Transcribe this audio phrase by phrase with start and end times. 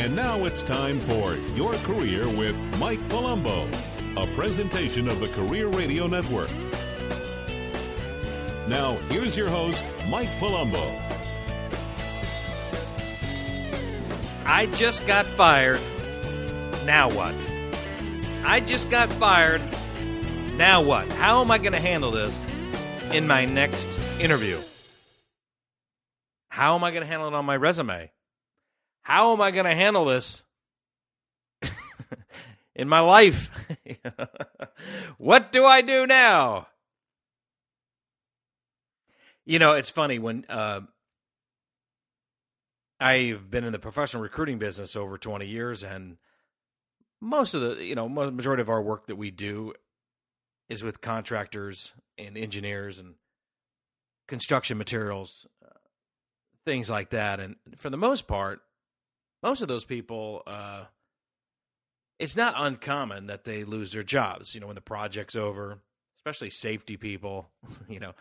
[0.00, 3.70] And now it's time for Your Career with Mike Palumbo,
[4.16, 6.50] a presentation of the Career Radio Network.
[8.66, 10.98] Now, here's your host, Mike Palumbo.
[14.46, 15.82] I just got fired.
[16.86, 17.34] Now what?
[18.42, 19.60] I just got fired.
[20.56, 21.12] Now what?
[21.12, 22.42] How am I going to handle this
[23.12, 23.86] in my next
[24.18, 24.60] interview?
[26.48, 28.10] How am I going to handle it on my resume?
[29.02, 30.42] How am I going to handle this
[32.74, 33.50] in my life?
[35.18, 36.68] what do I do now?
[39.44, 40.82] You know, it's funny when uh,
[43.00, 46.18] I've been in the professional recruiting business over 20 years, and
[47.20, 49.72] most of the, you know, majority of our work that we do
[50.68, 53.14] is with contractors and engineers and
[54.28, 55.78] construction materials, uh,
[56.64, 57.40] things like that.
[57.40, 58.60] And for the most part,
[59.42, 60.84] most of those people, uh,
[62.18, 64.54] it's not uncommon that they lose their jobs.
[64.54, 65.78] You know, when the project's over,
[66.18, 67.50] especially safety people.
[67.88, 68.12] You know,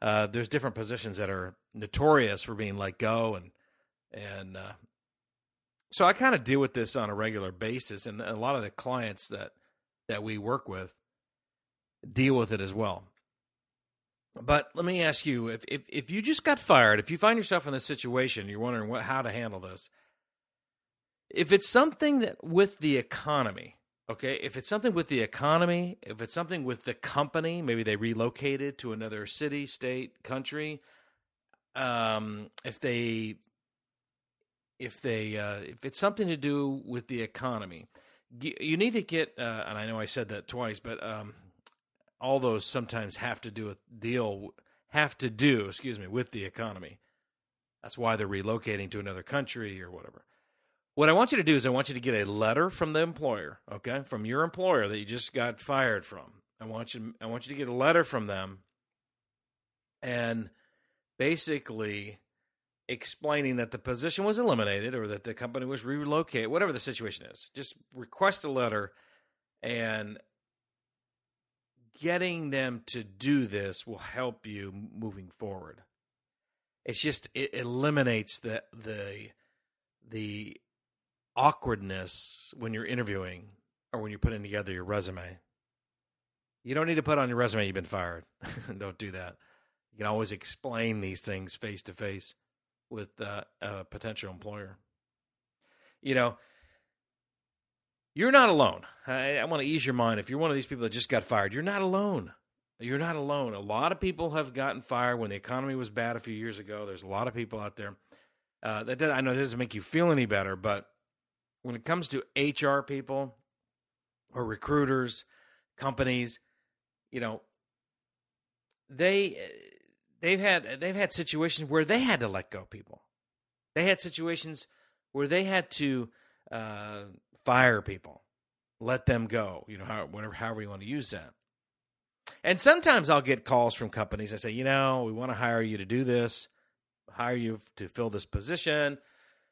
[0.00, 3.50] uh, there's different positions that are notorious for being let go, and
[4.12, 4.72] and uh,
[5.90, 8.62] so I kind of deal with this on a regular basis, and a lot of
[8.62, 9.50] the clients that
[10.08, 10.94] that we work with
[12.10, 13.04] deal with it as well.
[14.40, 17.36] But let me ask you: if if if you just got fired, if you find
[17.36, 19.90] yourself in this situation, you're wondering what how to handle this.
[21.30, 23.76] If it's something that with the economy,
[24.08, 27.96] okay, if it's something with the economy, if it's something with the company, maybe they
[27.96, 30.80] relocated to another city, state, country,
[31.76, 33.36] um, if they
[34.78, 37.86] if they uh, if it's something to do with the economy,
[38.40, 39.34] you need to get.
[39.38, 41.34] Uh, and I know I said that twice, but um,
[42.20, 44.54] all those sometimes have to do with deal
[44.88, 46.98] have to do, excuse me, with the economy.
[47.82, 50.24] That's why they're relocating to another country or whatever.
[50.94, 52.92] What I want you to do is I want you to get a letter from
[52.92, 56.42] the employer, okay, from your employer that you just got fired from.
[56.60, 58.58] I want you I want you to get a letter from them
[60.02, 60.50] and
[61.18, 62.18] basically
[62.88, 67.24] explaining that the position was eliminated or that the company was relocated, whatever the situation
[67.26, 67.48] is.
[67.54, 68.92] Just request a letter
[69.62, 70.18] and
[71.98, 75.82] getting them to do this will help you moving forward.
[76.84, 79.30] It's just it eliminates the the
[80.08, 80.56] the
[81.36, 83.48] awkwardness when you're interviewing
[83.92, 85.38] or when you're putting together your resume.
[86.62, 88.24] You don't need to put on your resume you've been fired.
[88.78, 89.36] don't do that.
[89.92, 92.34] You can always explain these things face to face
[92.90, 94.76] with uh, a potential employer.
[96.02, 96.36] You know,
[98.14, 98.82] you're not alone.
[99.06, 100.20] I, I want to ease your mind.
[100.20, 102.32] If you're one of these people that just got fired, you're not alone.
[102.78, 103.54] You're not alone.
[103.54, 106.58] A lot of people have gotten fired when the economy was bad a few years
[106.58, 106.86] ago.
[106.86, 107.96] There's a lot of people out there.
[108.62, 110.89] Uh, that I know it doesn't make you feel any better, but
[111.62, 113.36] when it comes to HR people
[114.32, 115.24] or recruiters,
[115.76, 116.40] companies,
[117.10, 117.42] you know,
[118.88, 119.36] they
[120.20, 123.02] they've had they've had situations where they had to let go people.
[123.74, 124.66] They had situations
[125.12, 126.08] where they had to
[126.50, 127.04] uh,
[127.44, 128.22] fire people,
[128.80, 129.64] let them go.
[129.68, 131.32] You know, how, whatever, however you want to use that.
[132.42, 134.32] And sometimes I'll get calls from companies.
[134.32, 136.48] I say, you know, we want to hire you to do this,
[137.10, 138.98] hire you to fill this position.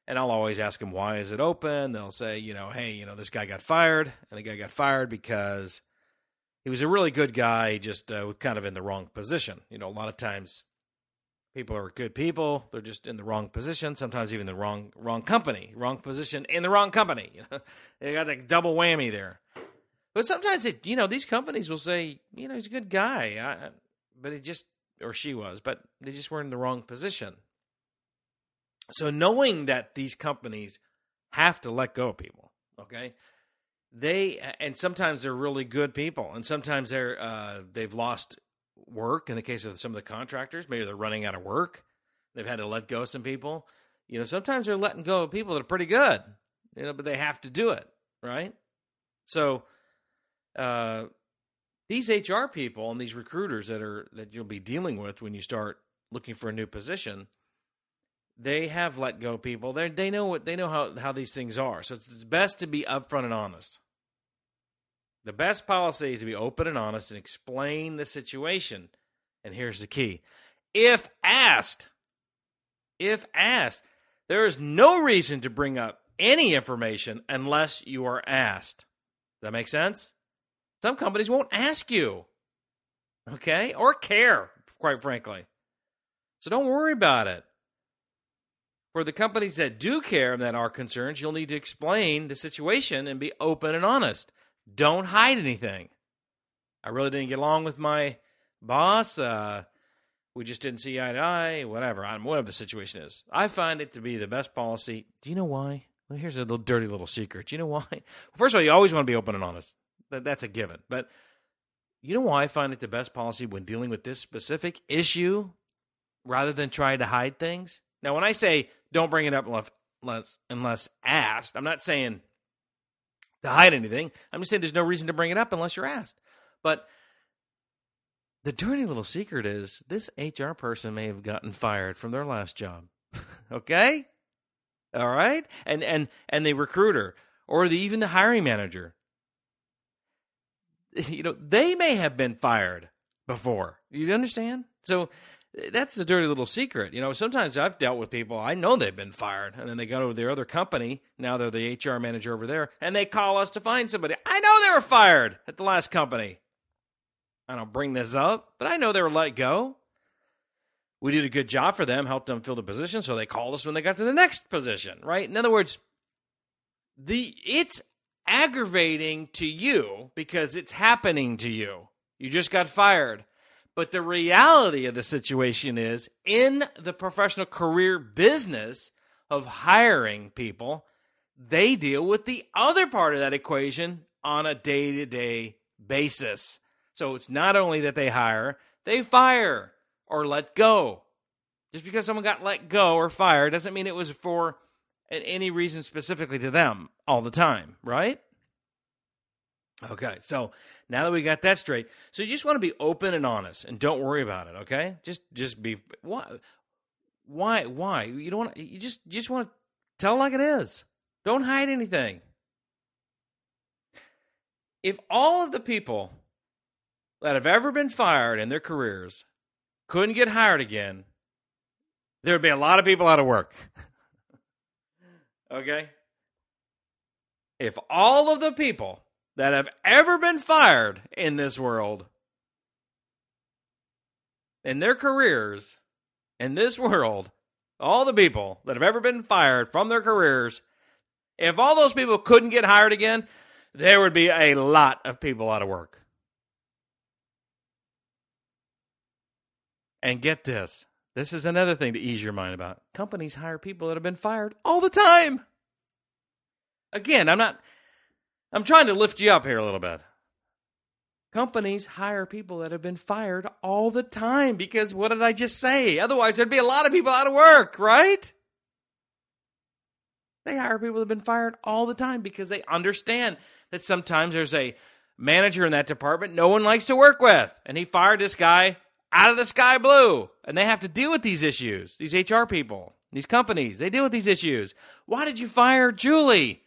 [0.08, 1.92] And I'll always ask them, why is it open?
[1.92, 4.70] They'll say, you know, hey, you know, this guy got fired, and the guy got
[4.70, 5.82] fired because
[6.64, 9.60] he was a really good guy, just uh, kind of in the wrong position.
[9.68, 10.64] You know, a lot of times
[11.54, 13.96] people are good people; they're just in the wrong position.
[13.96, 17.30] Sometimes even the wrong wrong company, wrong position in the wrong company.
[17.34, 17.60] You know,
[18.00, 19.40] they got a double whammy there.
[20.14, 23.36] But sometimes it, you know, these companies will say, you know, he's a good guy,
[23.38, 23.68] I,
[24.18, 24.64] but he just
[25.02, 27.34] or she was, but they just were in the wrong position.
[28.90, 30.78] So knowing that these companies
[31.32, 33.12] have to let go of people, okay?
[33.92, 38.38] They and sometimes they're really good people, and sometimes they're uh, they've lost
[38.86, 39.30] work.
[39.30, 41.84] In the case of some of the contractors, maybe they're running out of work.
[42.34, 43.66] They've had to let go of some people.
[44.06, 46.22] You know, sometimes they're letting go of people that are pretty good.
[46.76, 47.88] You know, but they have to do it,
[48.22, 48.54] right?
[49.24, 49.64] So,
[50.56, 51.04] uh,
[51.88, 55.42] these HR people and these recruiters that are that you'll be dealing with when you
[55.42, 55.78] start
[56.12, 57.26] looking for a new position,
[58.38, 59.72] they have let go people.
[59.72, 61.82] They they know what they know how how these things are.
[61.82, 63.80] So it's best to be upfront and honest.
[65.24, 68.88] The best policy is to be open and honest and explain the situation.
[69.44, 70.22] And here's the key:
[70.72, 71.88] if asked,
[72.98, 73.82] if asked,
[74.28, 78.84] there is no reason to bring up any information unless you are asked.
[79.40, 80.12] Does that make sense?
[80.82, 82.24] Some companies won't ask you,
[83.32, 85.44] okay, or care, quite frankly.
[86.40, 87.44] So don't worry about it.
[88.98, 92.34] For the companies that do care and that are concerned, you'll need to explain the
[92.34, 94.32] situation and be open and honest.
[94.74, 95.90] Don't hide anything.
[96.82, 98.16] I really didn't get along with my
[98.60, 99.16] boss.
[99.16, 99.62] Uh,
[100.34, 101.62] we just didn't see eye to eye.
[101.62, 103.22] Whatever, whatever the situation is.
[103.30, 105.06] I find it to be the best policy.
[105.22, 105.84] Do you know why?
[106.10, 107.46] Well, here's a little dirty little secret.
[107.46, 107.86] Do you know why?
[108.36, 109.76] First of all, you always want to be open and honest.
[110.10, 110.78] That, that's a given.
[110.88, 111.08] But
[112.02, 115.50] you know why I find it the best policy when dealing with this specific issue
[116.24, 117.80] rather than trying to hide things?
[118.02, 119.46] Now, when I say don't bring it up
[120.02, 122.20] unless, unless asked, I'm not saying
[123.42, 124.10] to hide anything.
[124.32, 126.20] I'm just saying there's no reason to bring it up unless you're asked.
[126.62, 126.86] But
[128.44, 132.56] the dirty little secret is this HR person may have gotten fired from their last
[132.56, 132.84] job.
[133.52, 134.06] okay?
[134.94, 135.46] All right?
[135.66, 137.14] And and and the recruiter
[137.46, 138.94] or the, even the hiring manager
[141.08, 142.88] you know, they may have been fired
[143.26, 143.78] before.
[143.90, 144.64] You understand?
[144.82, 145.10] So
[145.72, 146.94] that's a dirty little secret.
[146.94, 149.86] You know, sometimes I've dealt with people, I know they've been fired, and then they
[149.86, 151.02] go to their other company.
[151.18, 154.14] Now they're the HR manager over there, and they call us to find somebody.
[154.24, 156.38] I know they were fired at the last company.
[157.48, 159.76] I don't bring this up, but I know they were let go.
[161.00, 163.54] We did a good job for them, helped them fill the position, so they called
[163.54, 165.28] us when they got to the next position, right?
[165.28, 165.78] In other words,
[166.96, 167.80] the it's
[168.26, 171.88] aggravating to you because it's happening to you.
[172.18, 173.24] You just got fired.
[173.78, 178.90] But the reality of the situation is in the professional career business
[179.30, 180.84] of hiring people,
[181.38, 186.58] they deal with the other part of that equation on a day to day basis.
[186.94, 189.70] So it's not only that they hire, they fire
[190.08, 191.04] or let go.
[191.72, 194.58] Just because someone got let go or fired doesn't mean it was for
[195.08, 198.20] any reason specifically to them all the time, right?
[199.90, 200.50] Okay, so
[200.88, 203.64] now that we got that straight, so you just want to be open and honest,
[203.64, 204.56] and don't worry about it.
[204.62, 206.24] Okay, just just be why
[207.26, 209.54] why why you don't want you just you just want to
[209.98, 210.84] tell like it is.
[211.24, 212.22] Don't hide anything.
[214.82, 216.12] If all of the people
[217.20, 219.24] that have ever been fired in their careers
[219.86, 221.04] couldn't get hired again,
[222.24, 223.54] there would be a lot of people out of work.
[225.50, 225.90] okay?
[227.58, 229.02] If all of the people
[229.38, 232.06] that have ever been fired in this world,
[234.64, 235.78] in their careers,
[236.40, 237.30] in this world,
[237.78, 240.60] all the people that have ever been fired from their careers,
[241.38, 243.28] if all those people couldn't get hired again,
[243.72, 246.02] there would be a lot of people out of work.
[250.02, 250.84] And get this
[251.14, 252.80] this is another thing to ease your mind about.
[252.92, 255.44] Companies hire people that have been fired all the time.
[256.92, 257.60] Again, I'm not
[258.52, 260.00] I'm trying to lift you up here a little bit.
[261.32, 265.58] Companies hire people that have been fired all the time because what did I just
[265.58, 265.98] say?
[265.98, 268.32] Otherwise, there'd be a lot of people out of work, right?
[270.46, 273.36] They hire people that have been fired all the time because they understand
[273.70, 274.74] that sometimes there's a
[275.18, 277.54] manager in that department no one likes to work with.
[277.66, 278.78] And he fired this guy
[279.12, 280.30] out of the sky blue.
[280.44, 283.78] And they have to deal with these issues, these HR people, these companies.
[283.78, 284.74] They deal with these issues.
[285.04, 286.62] Why did you fire Julie?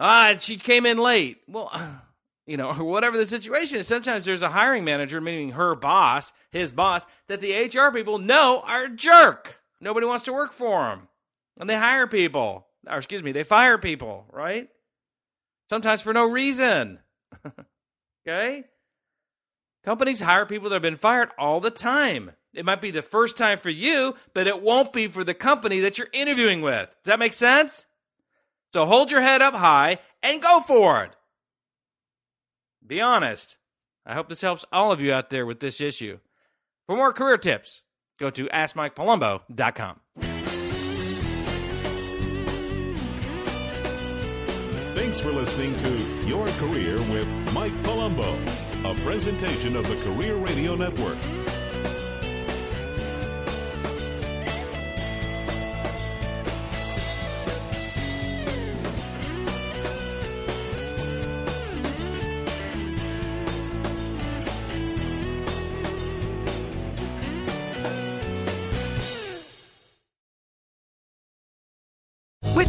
[0.00, 1.38] Ah, she came in late.
[1.48, 1.70] Well,
[2.46, 3.86] you know, or whatever the situation is.
[3.86, 8.62] Sometimes there's a hiring manager, meaning her boss, his boss, that the HR people know
[8.66, 9.60] are a jerk.
[9.80, 11.08] Nobody wants to work for them.
[11.58, 14.68] And they hire people, or excuse me, they fire people, right?
[15.70, 17.00] Sometimes for no reason.
[18.26, 18.64] okay?
[19.84, 22.32] Companies hire people that have been fired all the time.
[22.52, 25.80] It might be the first time for you, but it won't be for the company
[25.80, 26.88] that you're interviewing with.
[27.04, 27.86] Does that make sense?
[28.76, 31.12] So hold your head up high and go for it.
[32.86, 33.56] Be honest.
[34.04, 36.18] I hope this helps all of you out there with this issue.
[36.86, 37.80] For more career tips,
[38.20, 40.00] go to AskMikePalumbo.com.
[44.94, 48.36] Thanks for listening to Your Career with Mike Palumbo,
[48.84, 51.16] a presentation of the Career Radio Network.